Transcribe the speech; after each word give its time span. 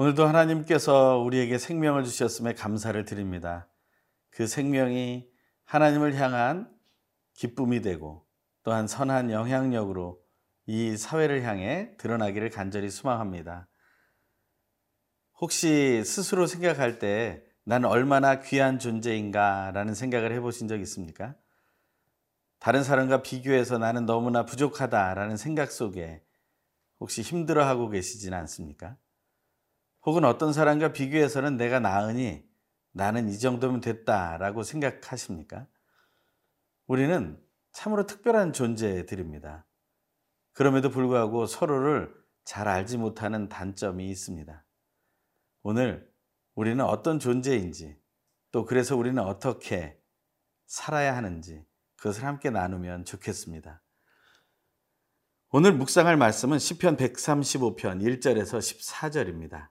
오늘도 0.00 0.26
하나님께서 0.26 1.18
우리에게 1.18 1.58
생명을 1.58 2.04
주셨음에 2.04 2.54
감사를 2.54 3.04
드립니다. 3.04 3.68
그 4.30 4.46
생명이 4.46 5.29
하나님을 5.70 6.16
향한 6.16 6.68
기쁨이 7.34 7.80
되고 7.80 8.26
또한 8.64 8.88
선한 8.88 9.30
영향력으로 9.30 10.20
이 10.66 10.96
사회를 10.96 11.44
향해 11.44 11.96
드러나기를 11.96 12.50
간절히 12.50 12.90
소망합니다. 12.90 13.68
혹시 15.40 16.02
스스로 16.04 16.48
생각할 16.48 16.98
때 16.98 17.44
나는 17.62 17.88
얼마나 17.88 18.40
귀한 18.40 18.80
존재인가 18.80 19.70
라는 19.70 19.94
생각을 19.94 20.32
해보신 20.32 20.66
적 20.66 20.80
있습니까? 20.80 21.36
다른 22.58 22.82
사람과 22.82 23.22
비교해서 23.22 23.78
나는 23.78 24.06
너무나 24.06 24.44
부족하다라는 24.44 25.36
생각 25.36 25.70
속에 25.70 26.24
혹시 26.98 27.22
힘들어하고 27.22 27.90
계시지는 27.90 28.36
않습니까? 28.38 28.96
혹은 30.04 30.24
어떤 30.24 30.52
사람과 30.52 30.92
비교해서는 30.92 31.56
내가 31.56 31.78
나으니 31.78 32.49
나는 32.92 33.28
이 33.28 33.38
정도면 33.38 33.80
됐다라고 33.80 34.62
생각하십니까? 34.62 35.66
우리는 36.86 37.40
참으로 37.72 38.06
특별한 38.06 38.52
존재들입니다. 38.52 39.66
그럼에도 40.52 40.90
불구하고 40.90 41.46
서로를 41.46 42.12
잘 42.44 42.66
알지 42.66 42.98
못하는 42.98 43.48
단점이 43.48 44.08
있습니다. 44.10 44.64
오늘 45.62 46.10
우리는 46.54 46.84
어떤 46.84 47.18
존재인지 47.18 47.96
또 48.50 48.64
그래서 48.64 48.96
우리는 48.96 49.22
어떻게 49.22 50.00
살아야 50.66 51.16
하는지 51.16 51.64
그것을 51.96 52.24
함께 52.24 52.50
나누면 52.50 53.04
좋겠습니다. 53.04 53.82
오늘 55.50 55.72
묵상할 55.74 56.16
말씀은 56.16 56.58
시편 56.58 56.96
135편 56.96 58.02
1절에서 58.02 58.58
14절입니다. 58.58 59.68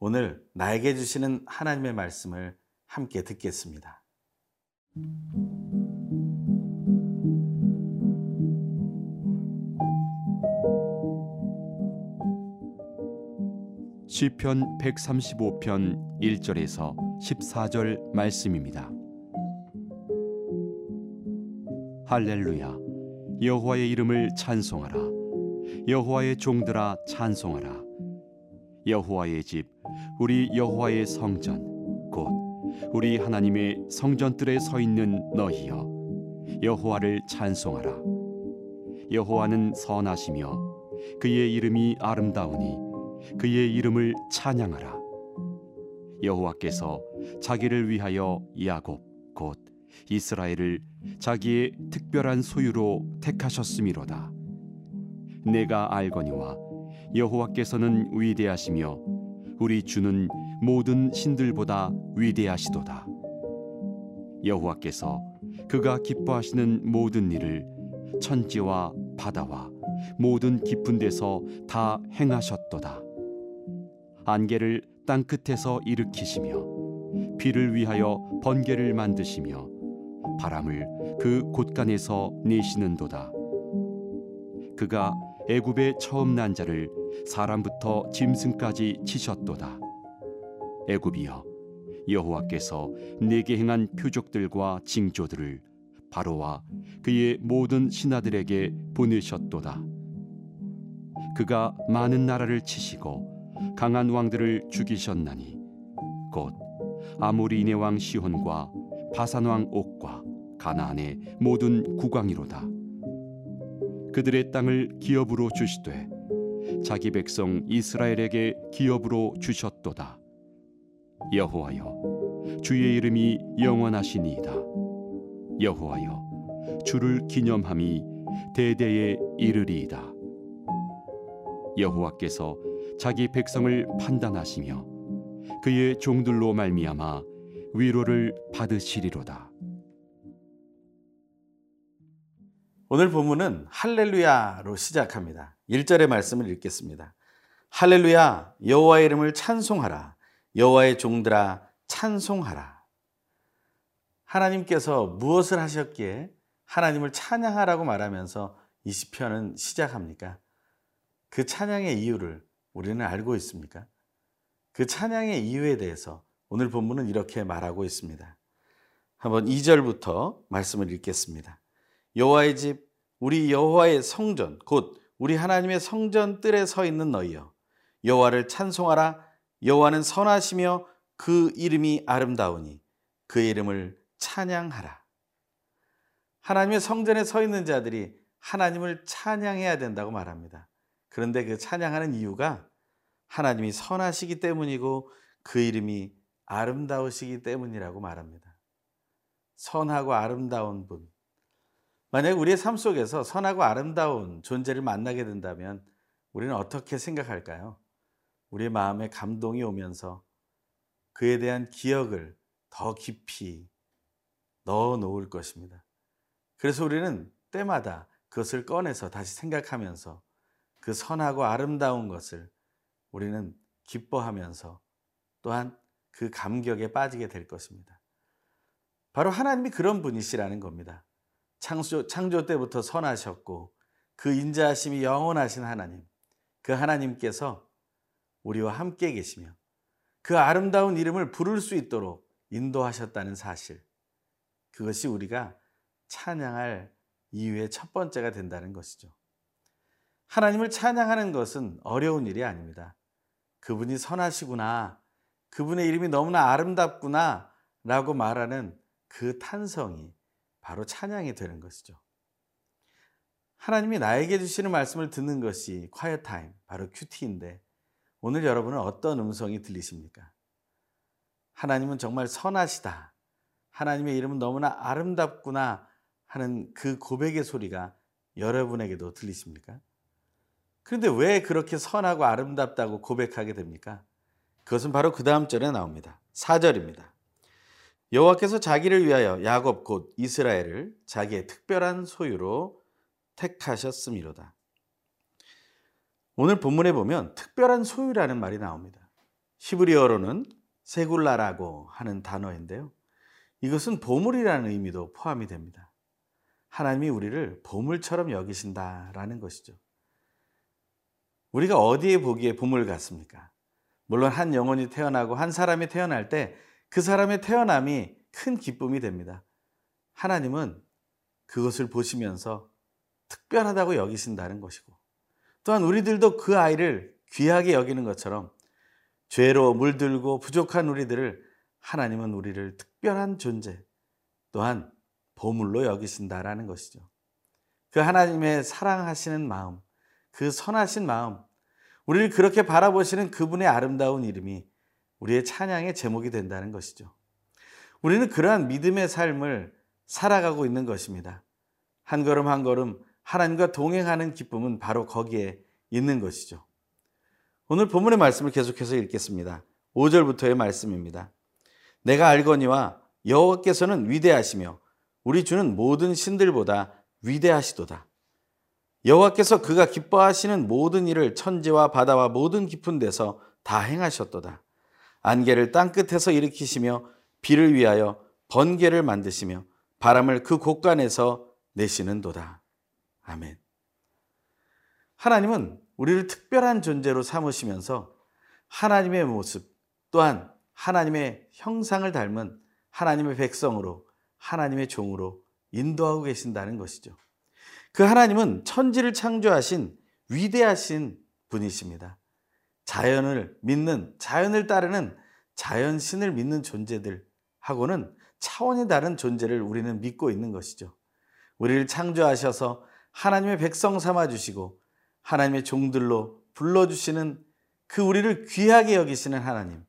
오늘 0.00 0.40
나에게 0.54 0.94
주시는 0.94 1.42
하나님의 1.46 1.92
말씀을 1.92 2.56
함께 2.86 3.24
듣겠습니다. 3.24 4.04
시편 14.06 14.78
135편 14.78 16.20
1절에서 16.20 16.94
14절 17.20 18.14
말씀입니다. 18.14 18.88
할렐루야 22.06 22.78
여호와의 23.42 23.90
이름을 23.90 24.30
찬송하라 24.38 24.96
여호와의 25.88 26.36
종들아 26.36 26.96
찬송하라 27.08 27.82
여호와의 28.86 29.42
집 29.42 29.77
우리 30.18 30.50
여호와의 30.52 31.06
성전 31.06 32.10
곧 32.10 32.28
우리 32.92 33.18
하나님의 33.18 33.84
성전들에 33.88 34.58
서 34.58 34.80
있는 34.80 35.22
너희여 35.32 35.88
여호와를 36.60 37.20
찬송하라. 37.30 37.96
여호와는 39.12 39.74
선하시며 39.74 40.50
그의 41.20 41.54
이름이 41.54 41.96
아름다우니 42.00 42.76
그의 43.38 43.72
이름을 43.74 44.14
찬양하라. 44.32 44.98
여호와께서 46.24 47.00
자기를 47.40 47.88
위하여 47.88 48.42
야곱 48.64 49.00
곧 49.36 49.56
이스라엘을 50.10 50.80
자기의 51.20 51.72
특별한 51.92 52.42
소유로 52.42 53.06
택하셨음이로다. 53.20 54.32
내가 55.44 55.94
알거니와 55.94 56.56
여호와께서는 57.14 58.10
위대하시며 58.18 59.17
우리 59.60 59.82
주는 59.82 60.28
모든 60.60 61.10
신들보다 61.12 61.90
위대하시도다. 62.14 63.06
여호와께서 64.44 65.20
그가 65.68 65.98
기뻐하시는 65.98 66.82
모든 66.84 67.32
일을 67.32 67.66
천지와 68.20 68.92
바다와 69.16 69.70
모든 70.18 70.60
깊은 70.62 70.98
데서 70.98 71.42
다 71.66 71.98
행하셨도다. 72.12 73.02
안개를 74.24 74.82
땅 75.06 75.24
끝에서 75.24 75.80
일으키시며 75.86 77.36
비를 77.38 77.74
위하여 77.74 78.22
번개를 78.42 78.94
만드시며 78.94 79.68
바람을 80.40 80.86
그 81.20 81.42
곳간에서 81.52 82.30
내시는도다. 82.44 83.32
그가 84.76 85.12
애굽의 85.48 85.94
처음 86.00 86.34
난 86.36 86.54
자를 86.54 86.88
사람부터 87.26 88.10
짐승까지 88.10 89.00
치셨도다. 89.04 89.78
애굽이여 90.88 91.44
여호와께서 92.08 92.90
내게 93.20 93.58
행한 93.58 93.88
표적들과 93.98 94.80
징조들을 94.84 95.60
바로와 96.10 96.62
그의 97.02 97.38
모든 97.40 97.90
신하들에게 97.90 98.72
보내셨도다. 98.94 99.82
그가 101.36 101.76
많은 101.88 102.26
나라를 102.26 102.62
치시고 102.62 103.74
강한 103.76 104.10
왕들을 104.10 104.68
죽이셨나니 104.70 105.58
곧 106.32 106.54
아모리네 107.20 107.74
왕 107.74 107.98
시혼과 107.98 108.72
바산 109.14 109.44
왕 109.44 109.68
옥과 109.70 110.22
가나안의 110.58 111.36
모든 111.40 111.96
국왕이로다. 111.96 112.66
그들의 114.12 114.50
땅을 114.50 114.98
기업으로 115.00 115.48
주시되 115.54 116.08
자기 116.84 117.10
백성 117.10 117.64
이스라엘에게 117.68 118.54
기업으로 118.72 119.34
주셨도다. 119.40 120.18
여호와여 121.32 122.60
주의 122.62 122.96
이름이 122.96 123.38
영원하시니이다. 123.60 124.52
여호와여 125.60 126.82
주를 126.84 127.26
기념함이 127.28 128.02
대대에 128.54 129.16
이르리이다. 129.38 130.12
여호와께서 131.76 132.56
자기 132.98 133.28
백성을 133.28 133.86
판단하시며 134.00 134.86
그의 135.62 135.98
종들로 135.98 136.52
말미암아 136.54 137.22
위로를 137.74 138.34
받으시리로다. 138.54 139.47
오늘 142.90 143.10
본문은 143.10 143.66
할렐루야로 143.68 144.76
시작합니다. 144.76 145.54
1절의 145.68 146.06
말씀을 146.06 146.48
읽겠습니다. 146.48 147.14
할렐루야 147.68 148.54
여호와의 148.66 149.04
이름을 149.04 149.34
찬송하라 149.34 150.16
여호와의 150.56 150.96
종들아 150.96 151.68
찬송하라 151.86 152.82
하나님께서 154.24 155.06
무엇을 155.06 155.58
하셨기에 155.58 156.30
하나님을 156.64 157.12
찬양하라고 157.12 157.84
말하면서 157.84 158.58
이 158.84 158.92
시편은 158.92 159.56
시작합니까? 159.58 160.38
그 161.28 161.44
찬양의 161.44 162.02
이유를 162.02 162.42
우리는 162.72 163.04
알고 163.04 163.36
있습니까? 163.36 163.86
그 164.72 164.86
찬양의 164.86 165.46
이유에 165.46 165.76
대해서 165.76 166.24
오늘 166.48 166.70
본문은 166.70 167.10
이렇게 167.10 167.44
말하고 167.44 167.84
있습니다. 167.84 168.36
한번 169.18 169.44
2절부터 169.44 170.42
말씀을 170.48 170.90
읽겠습니다. 170.90 171.60
여호와의 172.16 172.56
집 172.56 172.88
우리 173.20 173.52
여호와의 173.52 174.02
성전 174.02 174.58
곧 174.60 175.00
우리 175.18 175.36
하나님의 175.36 175.80
성전 175.80 176.40
뜰에 176.40 176.66
서 176.66 176.84
있는 176.84 177.10
너희여 177.10 177.52
여호와를 178.04 178.48
찬송하라 178.48 179.20
여호와는 179.64 180.02
선하시며 180.02 180.86
그 181.16 181.52
이름이 181.56 182.04
아름다우니 182.06 182.80
그 183.26 183.40
이름을 183.40 183.98
찬양하라. 184.18 185.02
하나님의 186.40 186.80
성전에 186.80 187.24
서 187.24 187.42
있는 187.42 187.64
자들이 187.64 188.16
하나님을 188.38 189.04
찬양해야 189.04 189.78
된다고 189.78 190.10
말합니다. 190.10 190.68
그런데 191.10 191.44
그 191.44 191.58
찬양하는 191.58 192.14
이유가 192.14 192.66
하나님이 193.26 193.72
선하시기 193.72 194.40
때문이고 194.40 195.10
그 195.42 195.58
이름이 195.58 196.12
아름다우시기 196.46 197.42
때문이라고 197.42 198.00
말합니다. 198.00 198.56
선하고 199.56 200.14
아름다운 200.14 200.86
분. 200.86 201.06
만약 202.10 202.38
우리의 202.38 202.56
삶 202.56 202.76
속에서 202.76 203.22
선하고 203.22 203.62
아름다운 203.62 204.42
존재를 204.42 204.80
만나게 204.80 205.24
된다면 205.24 205.84
우리는 206.32 206.54
어떻게 206.54 206.96
생각할까요? 206.96 207.78
우리의 208.50 208.70
마음에 208.70 209.08
감동이 209.08 209.62
오면서 209.62 210.24
그에 211.12 211.38
대한 211.38 211.68
기억을 211.70 212.38
더 212.70 212.94
깊이 212.94 213.68
넣어 214.64 214.96
놓을 214.96 215.28
것입니다. 215.28 215.84
그래서 216.56 216.84
우리는 216.84 217.32
때마다 217.50 218.08
그것을 218.28 218.66
꺼내서 218.66 219.10
다시 219.10 219.34
생각하면서 219.34 220.22
그 220.80 220.94
선하고 220.94 221.44
아름다운 221.44 222.08
것을 222.08 222.50
우리는 223.10 223.54
기뻐하면서 223.84 224.80
또한 225.42 225.78
그 226.10 226.30
감격에 226.30 226.92
빠지게 226.92 227.28
될 227.28 227.46
것입니다. 227.46 228.00
바로 229.12 229.30
하나님이 229.30 229.70
그런 229.70 230.02
분이시라는 230.02 230.60
겁니다. 230.60 231.04
창조, 231.60 232.06
창조 232.06 232.46
때부터 232.46 232.82
선하셨고 232.82 233.72
그 234.16 234.32
인자하심이 234.32 235.04
영원하신 235.04 235.64
하나님, 235.64 236.04
그 236.62 236.72
하나님께서 236.72 237.68
우리와 238.42 238.72
함께 238.72 239.12
계시며 239.12 239.54
그 240.22 240.38
아름다운 240.38 240.96
이름을 240.96 241.30
부를 241.30 241.60
수 241.60 241.74
있도록 241.74 242.28
인도하셨다는 242.50 243.34
사실. 243.34 243.82
그것이 244.72 245.08
우리가 245.08 245.56
찬양할 246.08 246.92
이유의 247.30 247.70
첫 247.70 247.92
번째가 247.92 248.32
된다는 248.32 248.72
것이죠. 248.72 249.12
하나님을 250.26 250.70
찬양하는 250.70 251.32
것은 251.32 251.80
어려운 251.82 252.26
일이 252.26 252.44
아닙니다. 252.44 252.94
그분이 253.60 253.98
선하시구나. 253.98 255.00
그분의 255.50 255.86
이름이 255.88 256.08
너무나 256.08 256.50
아름답구나. 256.52 257.50
라고 257.84 258.12
말하는 258.12 258.78
그 259.08 259.38
탄성이 259.38 260.14
바로 260.68 260.84
찬양이 260.84 261.34
되는 261.34 261.60
것이죠. 261.60 261.98
하나님이 263.56 263.98
나에게 263.98 264.38
주시는 264.38 264.70
말씀을 264.70 265.08
듣는 265.08 265.40
것이 265.40 265.88
quiet 265.90 266.22
time, 266.22 266.52
바로 266.66 266.90
큐티인데 266.90 267.62
오늘 268.20 268.44
여러분은 268.44 268.78
어떤 268.78 269.18
음성이 269.18 269.62
들리십니까? 269.62 270.30
하나님은 271.54 271.96
정말 271.96 272.28
선하시다. 272.28 273.14
하나님의 273.70 274.18
이름은 274.18 274.38
너무나 274.38 274.76
아름답구나 274.78 275.88
하는 276.26 276.70
그 276.74 276.98
고백의 276.98 277.44
소리가 277.44 277.96
여러분에게도 278.36 279.14
들리십니까? 279.14 279.80
그런데 280.82 281.08
왜 281.08 281.40
그렇게 281.40 281.78
선하고 281.78 282.26
아름답다고 282.26 283.00
고백하게 283.00 283.54
됩니까? 283.54 284.04
그것은 284.64 284.92
바로 284.92 285.12
그 285.12 285.24
다음 285.24 285.48
절에 285.48 285.70
나옵니다. 285.70 286.20
4절입니다. 286.34 287.17
여호와께서 288.12 288.58
자기를 288.58 289.04
위하여 289.04 289.42
야곱 289.44 289.84
곧 289.84 290.14
이스라엘을 290.16 290.94
자기의 291.04 291.46
특별한 291.46 292.06
소유로 292.06 292.82
택하셨음이로다. 293.36 294.54
오늘 296.36 296.60
본문에 296.60 296.92
보면 296.92 297.34
특별한 297.34 297.84
소유라는 297.84 298.38
말이 298.38 298.58
나옵니다. 298.58 299.08
히브리어로는 299.58 300.44
세굴라라고 300.84 301.88
하는 301.90 302.22
단어인데요. 302.22 302.92
이것은 303.60 304.00
보물이라는 304.00 304.70
의미도 304.70 305.12
포함이 305.12 305.46
됩니다. 305.46 305.90
하나님이 306.68 307.08
우리를 307.08 307.60
보물처럼 307.64 308.30
여기신다라는 308.30 309.40
것이죠. 309.40 309.74
우리가 311.52 311.78
어디에 311.78 312.18
보기에 312.18 312.54
보물 312.54 312.86
같습니까? 312.86 313.50
물론 314.06 314.30
한 314.30 314.54
영혼이 314.54 314.90
태어나고 314.90 315.34
한 315.34 315.50
사람이 315.50 315.88
태어날 315.88 316.28
때 316.28 316.54
그 316.88 317.00
사람의 317.00 317.40
태어남이 317.40 318.16
큰 318.30 318.56
기쁨이 318.56 319.00
됩니다. 319.00 319.44
하나님은 320.14 320.82
그것을 321.46 321.90
보시면서 321.90 322.70
특별하다고 323.28 323.96
여기신다는 323.96 324.60
것이고 324.60 324.96
또한 325.64 325.82
우리들도 325.82 326.36
그 326.36 326.58
아이를 326.58 327.14
귀하게 327.32 327.74
여기는 327.74 328.04
것처럼 328.04 328.50
죄로 329.28 329.74
물들고 329.74 330.40
부족한 330.40 330.88
우리들을 330.88 331.42
하나님은 331.80 332.32
우리를 332.32 332.76
특별한 332.76 333.38
존재 333.38 333.82
또한 334.52 334.90
보물로 335.34 335.84
여기신다라는 335.84 336.66
것이죠. 336.66 337.08
그 337.90 338.00
하나님의 338.00 338.64
사랑하시는 338.64 339.46
마음, 339.46 339.80
그 340.30 340.50
선하신 340.50 341.06
마음, 341.06 341.38
우리를 342.06 342.30
그렇게 342.30 342.62
바라보시는 342.62 343.30
그분의 343.30 343.68
아름다운 343.68 344.24
이름이 344.24 344.66
우리의 345.20 345.44
찬양의 345.44 345.94
제목이 345.94 346.30
된다는 346.30 346.72
것이죠. 346.72 347.12
우리는 348.02 348.28
그러한 348.28 348.68
믿음의 348.68 349.08
삶을 349.08 349.72
살아가고 350.06 350.64
있는 350.66 350.86
것입니다. 350.86 351.42
한 352.04 352.24
걸음 352.24 352.48
한 352.48 352.62
걸음 352.62 352.98
하나님과 353.22 353.72
동행하는 353.72 354.32
기쁨은 354.34 354.78
바로 354.78 355.06
거기에 355.06 355.58
있는 355.90 356.20
것이죠. 356.20 356.64
오늘 357.68 357.88
본문의 357.88 358.18
말씀을 358.18 358.50
계속해서 358.50 358.96
읽겠습니다. 358.96 359.62
5절부터의 359.94 360.54
말씀입니다. 360.54 361.30
내가 362.02 362.28
알거니와 362.28 363.00
여호와께서는 363.26 364.08
위대하시며 364.08 364.80
우리 365.24 365.44
주는 365.44 365.76
모든 365.76 366.14
신들보다 366.14 366.94
위대하시도다. 367.20 368.06
여호와께서 369.04 369.60
그가 369.60 369.86
기뻐하시는 369.86 370.66
모든 370.66 371.06
일을 371.06 371.34
천지와 371.34 371.90
바다와 371.90 372.30
모든 372.30 372.66
깊은 372.66 372.98
데서 372.98 373.40
다 373.62 373.80
행하셨도다. 373.80 374.62
안개를 375.28 375.72
땅 375.72 375.92
끝에서 375.92 376.30
일으키시며 376.30 377.04
비를 377.42 377.74
위하여 377.74 378.18
번개를 378.48 379.02
만드시며 379.02 379.64
바람을 379.98 380.42
그 380.42 380.56
곳간에서 380.56 381.46
내시는도다. 381.74 382.62
아멘. 383.22 383.58
하나님은 385.16 385.78
우리를 385.96 386.28
특별한 386.28 386.80
존재로 386.80 387.22
삼으시면서 387.22 388.14
하나님의 388.68 389.26
모습 389.26 389.70
또한 390.10 390.50
하나님의 390.72 391.48
형상을 391.52 392.10
닮은 392.10 392.58
하나님의 392.90 393.36
백성으로 393.36 394.06
하나님의 394.38 394.88
종으로 394.88 395.42
인도하고 395.72 396.22
계신다는 396.22 396.78
것이죠. 396.78 397.14
그 397.92 398.02
하나님은 398.02 398.64
천지를 398.64 399.12
창조하신 399.12 399.94
위대하신 400.30 401.18
분이십니다. 401.50 402.18
자연을 402.88 403.54
믿는, 403.60 404.14
자연을 404.18 404.66
따르는 404.66 405.14
자연 405.54 405.98
신을 405.98 406.32
믿는 406.32 406.62
존재들하고는 406.62 408.16
차원이 408.38 408.88
다른 408.88 409.18
존재를 409.18 409.60
우리는 409.60 410.00
믿고 410.00 410.30
있는 410.30 410.52
것이죠. 410.52 410.96
우리를 411.58 411.86
창조하셔서 411.86 412.82
하나님의 413.10 413.58
백성 413.58 413.98
삼아 413.98 414.28
주시고 414.28 414.80
하나님의 415.20 415.64
종들로 415.64 416.42
불러주시는 416.54 417.44
그 417.88 418.00
우리를 418.00 418.46
귀하게 418.46 418.94
여기시는 418.94 419.38
하나님, 419.38 419.84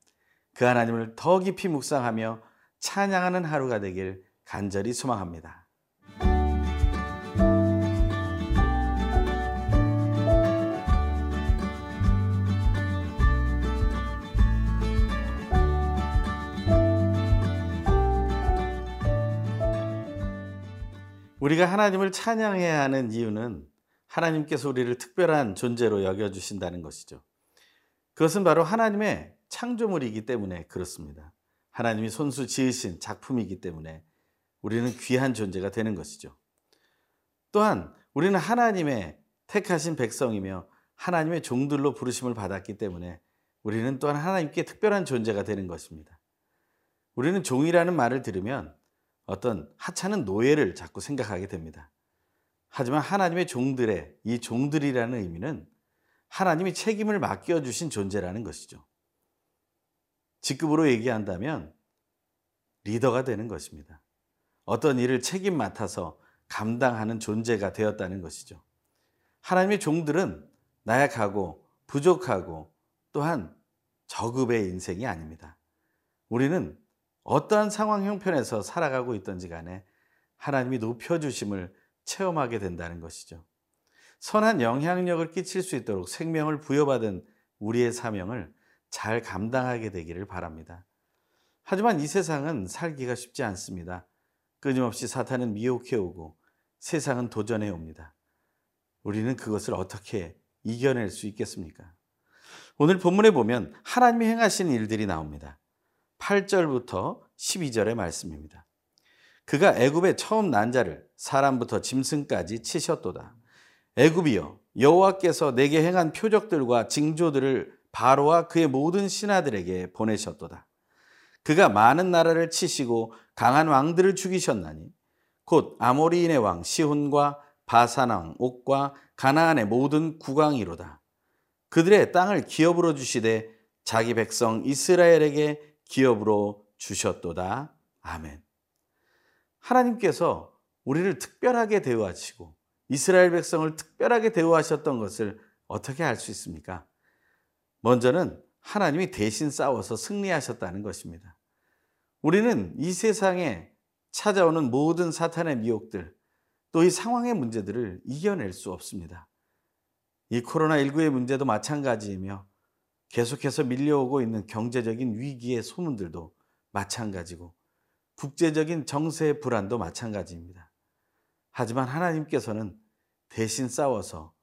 그 0.54 0.66
하나님을 0.66 1.16
더 1.16 1.40
깊이 1.40 1.69
묵상하며 1.69 2.42
찬양하는 2.81 3.46
하루가 3.46 3.80
되길 3.80 4.25
간절히 4.44 4.92
소망합니다. 4.92 5.69
우리가 21.39 21.65
하나님을 21.65 22.12
찬양해야 22.12 22.81
하는 22.81 23.12
이유는 23.12 23.67
하나님께서 24.08 24.69
우리를 24.69 24.98
특별한 24.98 25.55
존재로 25.55 26.03
여겨주신다는 26.03 26.81
것이죠. 26.81 27.22
그것은 28.13 28.43
바로 28.43 28.63
하나님의 28.63 29.36
창조물이기 29.48 30.25
때문에 30.25 30.65
그렇습니다. 30.67 31.34
하나님이 31.72 32.10
손수 32.10 32.48
지으신 32.48 33.00
작품이기 33.00 33.62
때문에 33.62 34.03
우리는 34.62 34.91
귀한 34.98 35.34
존재가 35.34 35.72
되는 35.72 35.96
것이죠. 35.96 36.36
또한 37.51 37.93
우리는 38.13 38.38
하나님의 38.38 39.17
택하신 39.48 39.96
백성이며 39.96 40.67
하나님의 40.96 41.41
종들로 41.41 41.93
부르심을 41.93 42.34
받았기 42.34 42.77
때문에 42.77 43.22
우리는 43.63 44.00
또한 44.00 44.17
하나님께 44.17 44.65
특별한 44.65 45.05
존재가 45.05 45.43
되는 45.43 45.67
것입니다. 45.67 46.19
우리는 47.15 47.41
종이라는 47.43 47.96
말을 47.96 48.22
들으면 48.22 48.75
어떤 49.29 49.71
하찮은 49.77 50.25
노예를 50.25 50.74
자꾸 50.74 51.01
생각하게 51.01 51.48
됩니다. 51.48 51.91
하지만 52.67 53.00
하나님의 53.00 53.45
종들의 53.45 54.17
이 54.24 54.39
종들이라는 54.39 55.19
의미는 55.19 55.69
하나님이 56.29 56.74
책임을 56.74 57.19
맡겨주신 57.19 57.91
존재라는 57.91 58.43
것이죠. 58.43 58.83
직급으로 60.41 60.89
얘기한다면 60.89 61.71
리더가 62.86 63.24
되는 63.24 63.48
것입니다. 63.48 64.01
어떤 64.65 64.98
일을 64.98 65.21
책임 65.21 65.55
맡아서 65.55 66.19
감당하는 66.48 67.19
존재가 67.19 67.71
되었다는 67.71 68.21
것이죠. 68.21 68.63
하나님의 69.41 69.79
종들은 69.79 70.50
나약하고 70.81 71.69
부족하고 71.86 72.74
또한 73.12 73.55
저급의 74.07 74.69
인생이 74.69 75.05
아닙니다. 75.05 75.55
우리는 76.29 76.79
어떠한 77.29 77.69
상황 77.69 78.05
형편에서 78.05 78.63
살아가고 78.63 79.13
있던지 79.13 79.50
간에 79.50 79.86
하나님이 80.38 80.79
높여주심을 80.79 81.71
체험하게 82.03 82.57
된다는 82.57 83.00
것이죠. 83.00 83.45
선한 84.19 84.62
영향력을 84.62 85.29
끼칠 85.29 85.62
수 85.62 85.75
있도록 85.75 86.09
생명을 86.09 86.59
부여받은 86.59 87.24
우리의 87.59 87.93
사명을 87.93 88.51
잘 88.89 89.21
감당하게 89.21 89.91
되기를 89.91 90.25
바랍니다. 90.25 90.88
하지만 91.62 92.00
이 92.00 92.07
세상은 92.07 92.65
살기가 92.65 93.13
쉽지 93.13 93.43
않습니다. 93.43 94.07
끊임없이 94.59 95.07
사탄은 95.07 95.53
미혹해 95.53 95.98
오고 95.98 96.36
세상은 96.79 97.29
도전해 97.29 97.69
옵니다. 97.69 98.15
우리는 99.03 99.36
그것을 99.36 99.75
어떻게 99.75 100.36
이겨낼 100.63 101.12
수 101.12 101.27
있겠습니까? 101.27 101.93
오늘 102.79 102.98
본문에 102.98 103.29
보면 103.31 103.75
하나님이 103.83 104.25
행하신 104.25 104.71
일들이 104.71 105.05
나옵니다. 105.05 105.59
8절부터 106.20 107.20
12절의 107.38 107.96
말씀입니다. 107.96 108.66
그가 109.46 109.76
애굽에 109.76 110.16
처음 110.16 110.52
난 110.52 110.72
자를 110.72 111.04
사람부터 111.18 111.82
짐승까지 111.82 112.62
치셨도다. 112.62 113.36
애굽이여 113.96 114.60
여호와께서 114.78 115.56
내게 115.56 115.84
행한 115.84 116.12
표적들과 116.12 116.88
징조들을 116.88 117.74
바로와 117.92 118.48
그의 118.48 118.68
모든 118.68 119.08
신하들에게 119.08 119.94
보내셨도다. 119.94 120.68
그가 121.44 121.70
많은 121.70 122.12
나라를 122.12 122.50
치시고 122.52 123.14
강한 123.34 123.68
왕들을 123.68 124.16
죽이셨나니 124.16 124.92
곧 125.46 125.76
아모리인의 125.80 126.38
왕 126.38 126.62
시혼과 126.62 127.40
바산 127.66 128.12
왕 128.12 128.36
옥과 128.38 128.94
가나안의 129.16 129.66
모든 129.66 130.20
국왕이로다. 130.20 131.02
그들의 131.70 132.12
땅을 132.12 132.46
기업으로 132.46 132.94
주시되 132.94 133.50
자기 133.84 134.14
백성 134.14 134.64
이스라엘에게 134.66 135.69
기업으로 135.89 136.65
주셨도다. 136.77 137.75
아멘. 138.01 138.41
하나님께서 139.60 140.58
우리를 140.86 141.19
특별하게 141.19 141.81
대우하시고 141.81 142.55
이스라엘 142.88 143.31
백성을 143.31 143.75
특별하게 143.75 144.31
대우하셨던 144.31 145.00
것을 145.00 145.39
어떻게 145.67 146.03
알 146.03 146.15
수 146.15 146.31
있습니까? 146.31 146.88
먼저는 147.81 148.41
하나님이 148.62 149.12
대신 149.12 149.51
싸워서 149.51 149.96
승리하셨다는 149.96 150.81
것입니다. 150.81 151.38
우리는 152.22 152.74
이 152.77 152.91
세상에 152.91 153.72
찾아오는 154.12 154.72
모든 154.72 155.12
사탄의 155.12 155.58
미혹들, 155.58 156.15
또 156.72 156.84
이 156.84 156.89
상황의 156.89 157.34
문제들을 157.34 158.01
이겨낼 158.05 158.53
수 158.53 158.72
없습니다. 158.72 159.27
이 160.29 160.41
코로나19의 160.41 161.10
문제도 161.10 161.43
마찬가지이며 161.46 162.49
계속해서 163.10 163.63
밀려오고 163.63 164.22
있는 164.22 164.46
경제적인 164.48 165.20
위기의 165.20 165.63
소문들도 165.63 166.34
마찬가지고 166.72 167.54
국제적인 168.16 168.86
정세의 168.86 169.39
불안도 169.39 169.78
마찬가지입니다. 169.78 170.72
하지만 171.51 171.88
하나님께서는 171.88 172.78
대신 173.30 173.68
싸워서 173.68 174.34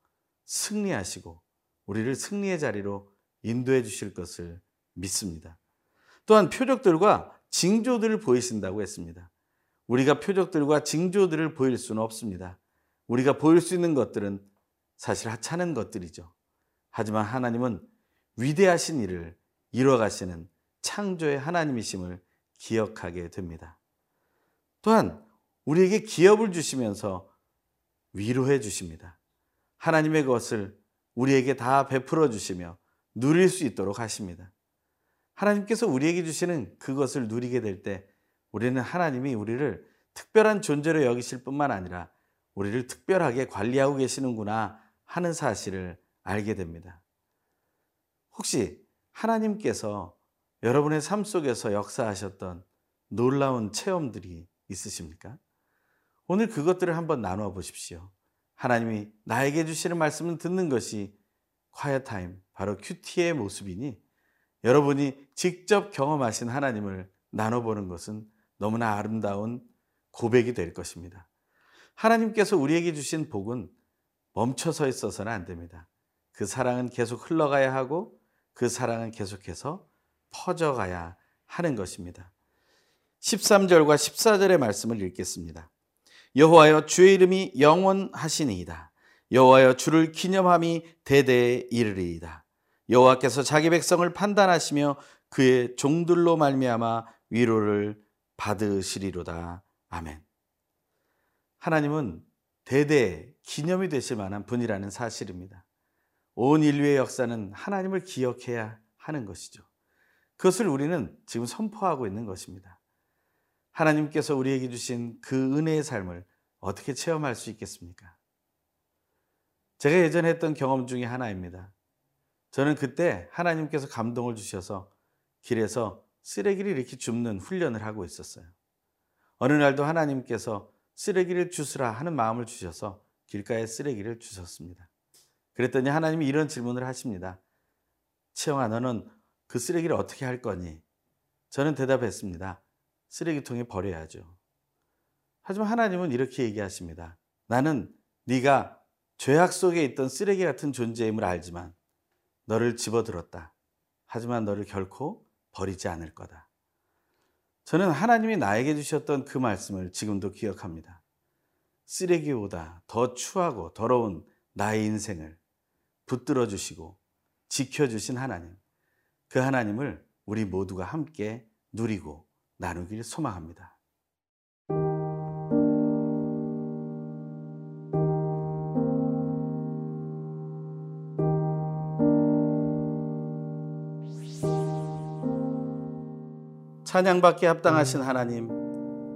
승리하시고 0.47 1.43
우리를 1.87 2.15
승리의 2.15 2.59
자리로 2.59 3.13
인도해 3.43 3.83
주실 3.83 4.15
것을 4.15 4.61
믿습니다. 4.95 5.59
또한 6.25 6.51
표적들과 6.51 7.39
징조들을 7.51 8.21
보이신다고 8.21 8.83
했습니다. 8.83 9.31
우리가 9.87 10.19
표적들과 10.19 10.83
징조들을 10.83 11.55
보일 11.55 11.79
수는 11.79 12.03
없습니다. 12.03 12.59
우리가 13.07 13.39
보일 13.39 13.61
수 13.61 13.75
있는 13.75 13.95
것들은 13.95 14.45
사실 14.97 15.31
하찮은 15.31 15.75
것들이죠. 15.75 16.33
하지만 16.91 17.25
하나님은 17.25 17.87
위대하신 18.37 19.01
일을 19.01 19.37
이뤄가시는 19.73 20.49
창조의 20.83 21.39
하나님이심을 21.39 22.23
기억하게 22.59 23.31
됩니다. 23.31 23.79
또한 24.83 25.25
우리에게 25.65 26.01
기업을 26.01 26.53
주시면서 26.53 27.31
위로해 28.13 28.61
주십니다. 28.61 29.19
하나님의 29.79 30.25
것을 30.25 30.79
우리에게 31.15 31.55
다 31.55 31.87
베풀어 31.87 32.31
주시며 32.31 32.79
누릴 33.15 33.49
수 33.49 33.65
있도록 33.65 33.99
하십니다. 33.99 34.53
하나님께서 35.35 35.87
우리에게 35.87 36.25
주시는 36.25 36.79
그것을 36.79 37.29
누리게 37.29 37.61
될 37.61 37.83
때 37.83 38.07
우리는 38.53 38.81
하나님이 38.81 39.35
우리를 39.35 39.87
특별한 40.15 40.63
존재로 40.63 41.05
여기실 41.05 41.45
뿐만 41.45 41.71
아니라 41.71 42.11
우리를 42.55 42.87
특별하게 42.87 43.47
관리하고 43.47 43.97
계시는구나 43.97 44.81
하는 45.05 45.35
사실을 45.35 45.99
알게 46.23 46.55
됩니다. 46.55 47.03
혹시 48.37 48.85
하나님께서 49.13 50.17
여러분의 50.63 51.01
삶 51.01 51.25
속에서 51.25 51.73
역사하셨던 51.73 52.65
놀라운 53.09 53.73
체험들이 53.73 54.49
있으십니까? 54.69 55.39
오늘 56.27 56.49
그것들을 56.49 56.97
한번 56.97 57.23
나누어 57.23 57.53
보십시오. 57.53 58.11
하나님이 58.55 59.11
나에게 59.25 59.65
주시는 59.65 59.97
말씀을 59.97 60.39
듣는 60.39 60.69
것이 60.69 61.17
quiet 61.71 62.05
타임, 62.05 62.43
바로 62.53 62.77
큐티의 62.79 63.35
모습이니 63.35 64.03
여러분이 64.65 65.29
직접 65.35 65.91
경험하신 65.93 66.49
하나님을 66.49 67.11
나눠보는 67.31 67.89
것은 67.89 68.27
너무나 68.59 68.95
아름다운 68.95 69.63
고백이 70.11 70.55
될 70.55 70.73
것입니다. 70.73 71.29
하나님께서 71.95 72.57
우리에게 72.57 72.95
주신 72.95 73.29
복은 73.29 73.71
멈춰서 74.33 74.89
있어서는 74.89 75.31
안 75.31 75.45
됩니다. 75.45 75.89
그 76.33 76.47
사랑은 76.47 76.89
계속 76.89 77.31
흘러가야 77.31 77.75
하고 77.75 78.19
그 78.57 78.71
사랑은 78.71 79.11
계속해서 79.11 79.87
퍼져가야 80.31 81.15
하는 81.45 81.77
것입니다. 81.77 82.33
13절과 83.21 83.97
14절의 83.97 84.57
말씀을 84.57 85.03
읽겠습니다. 85.03 85.71
여호와여 86.35 86.87
주의 86.87 87.15
이름이 87.15 87.53
영원하시니이다. 87.59 88.93
여호와여 89.33 89.77
주를 89.77 90.11
기념함이 90.11 90.85
대대에 91.05 91.69
이르리이다. 91.71 92.47
여호와께서 92.89 93.43
자기 93.43 93.69
백성을 93.69 94.11
판단하시며 94.15 94.97
그의 95.29 95.77
종들로 95.77 96.39
말미암아 96.39 97.05
위로를 97.29 98.01
받으시리로다. 98.39 99.65
아멘. 99.91 100.25
하나님은 101.59 102.25
대대 102.65 103.35
기념이 103.43 103.91
되실 103.91 104.17
만한 104.17 104.47
분이라는 104.47 104.89
사실입니다. 104.89 105.66
온 106.39 106.63
인류의 106.63 106.99
역사는 106.99 107.53
하나님을 107.55 108.01
기억해야 108.01 108.79
하는 108.99 109.25
것이죠. 109.25 109.65
그것을 110.37 110.69
우리는 110.69 111.19
지금 111.25 111.47
선포하고 111.47 112.07
있는 112.07 112.27
것입니다. 112.27 112.79
하나님께서 113.73 114.37
우리에게 114.37 114.69
주신 114.69 115.19
그 115.23 115.57
은혜의 115.57 115.83
삶을 115.83 116.27
어떻게 116.61 116.93
체험할 116.93 117.35
수 117.35 117.49
있겠습니까? 117.51 118.17
제가 119.79 119.97
예전에 119.97 120.29
했던 120.29 120.53
경험 120.53 120.87
중에 120.87 121.05
하나입니다. 121.05 121.73
저는 122.51 122.75
그때 122.75 123.29
하나님께서 123.33 123.89
감동을 123.89 124.35
주셔서 124.35 124.93
길에서 125.41 126.05
쓰레기를 126.23 126.77
이렇게 126.77 126.99
줍는 126.99 127.41
훈련을 127.41 127.83
하고 127.83 128.05
있었어요. 128.05 128.45
어느 129.39 129.55
날도 129.55 129.85
하나님께서 129.85 130.71
쓰레기를 130.97 131.51
주스라 131.51 131.91
하는 131.93 132.15
마음을 132.15 132.45
주셔서 132.45 133.03
길가에 133.27 133.67
쓰레기를 133.67 134.19
주셨습니다. 134.19 134.87
그랬더니 135.57 135.89
하나님이 135.89 136.27
이런 136.27 136.49
질문을 136.49 136.87
하십니다. 136.87 137.41
채영아, 138.35 138.69
너는 138.69 139.09
그 139.47 139.59
쓰레기를 139.59 139.97
어떻게 139.97 140.27
할 140.27 140.43
거니? 140.43 140.83
저는 141.49 141.75
대답했습니다. 141.75 142.63
쓰레기통에 143.09 143.65
버려야죠. 143.65 144.37
하지만 145.43 145.69
하나님은 145.69 146.13
이렇게 146.13 146.43
얘기하십니다. 146.45 147.19
나는 147.47 147.91
네가 148.27 148.79
죄악 149.17 149.53
속에 149.53 149.83
있던 149.85 150.11
쓰레기 150.11 150.45
같은 150.45 150.73
존재임을 150.73 151.25
알지만 151.25 151.75
너를 152.45 152.77
집어들었다. 152.77 153.55
하지만 154.05 154.45
너를 154.45 154.67
결코 154.67 155.27
버리지 155.53 155.89
않을 155.89 156.15
거다. 156.15 156.51
저는 157.65 157.91
하나님이 157.91 158.37
나에게 158.37 158.75
주셨던 158.75 159.25
그 159.25 159.39
말씀을 159.39 159.91
지금도 159.93 160.33
기억합니다. 160.33 161.03
쓰레기보다 161.87 162.83
더 162.87 163.15
추하고 163.15 163.73
더러운 163.73 164.27
나의 164.53 164.85
인생을 164.85 165.39
붙들어 166.07 166.47
주시고 166.47 166.99
지켜 167.49 167.89
주신 167.89 168.17
하나님. 168.17 168.57
그 169.29 169.41
하나님을 169.41 170.05
우리 170.25 170.45
모두가 170.45 170.85
함께 170.85 171.47
누리고 171.73 172.27
나누길 172.59 173.03
소망합니다. 173.03 173.77
찬양받기에 186.85 187.49
합당하신 187.49 188.01
하나님, 188.01 188.49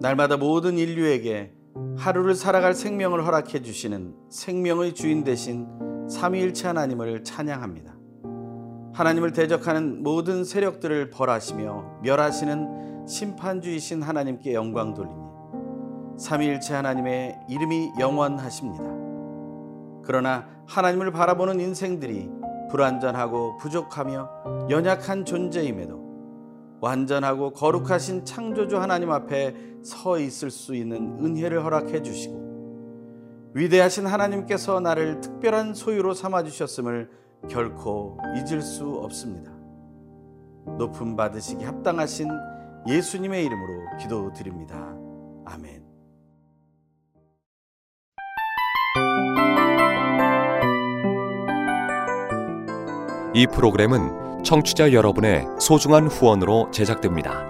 날마다 0.00 0.36
모든 0.36 0.76
인류에게 0.76 1.54
하루를 1.96 2.34
살아갈 2.34 2.74
생명을 2.74 3.24
허락해 3.24 3.62
주시는 3.62 4.28
생명의 4.28 4.94
주인 4.94 5.24
되신 5.24 5.89
삼위일체 6.10 6.66
하나님을 6.66 7.22
찬양합니다. 7.22 7.94
하나님을 8.92 9.32
대적하는 9.32 10.02
모든 10.02 10.44
세력들을 10.44 11.10
벌하시며 11.10 12.00
멸하시는 12.02 13.06
심판주이신 13.06 14.02
하나님께 14.02 14.52
영광 14.52 14.92
돌리니 14.92 15.20
삼위일체 16.18 16.74
하나님의 16.74 17.38
이름이 17.48 17.92
영원하십니다. 17.98 18.84
그러나 20.04 20.48
하나님을 20.66 21.12
바라보는 21.12 21.60
인생들이 21.60 22.28
불완전하고 22.70 23.58
부족하며 23.58 24.68
연약한 24.68 25.24
존재임에도 25.24 26.00
완전하고 26.80 27.52
거룩하신 27.52 28.24
창조주 28.24 28.78
하나님 28.78 29.12
앞에 29.12 29.54
서 29.84 30.18
있을 30.18 30.50
수 30.50 30.74
있는 30.74 31.18
은혜를 31.20 31.64
허락해 31.64 32.02
주시고 32.02 32.39
위대하신 33.54 34.06
하나님께서 34.06 34.80
나를 34.80 35.20
특별한 35.20 35.74
소유로 35.74 36.14
삼아 36.14 36.44
주셨음을 36.44 37.10
결코 37.48 38.18
잊을 38.36 38.62
수 38.62 38.88
없습니다. 39.02 39.50
높음 40.78 41.16
받으시기 41.16 41.64
합당하신 41.64 42.28
예수님의 42.86 43.44
이름으로 43.44 43.96
기도드립니다. 43.98 44.76
아멘. 45.46 45.84
이 53.34 53.46
프로그램은 53.46 54.42
청취자 54.44 54.92
여러분의 54.92 55.46
소중한 55.58 56.06
후원으로 56.06 56.70
제작됩니다. 56.70 57.49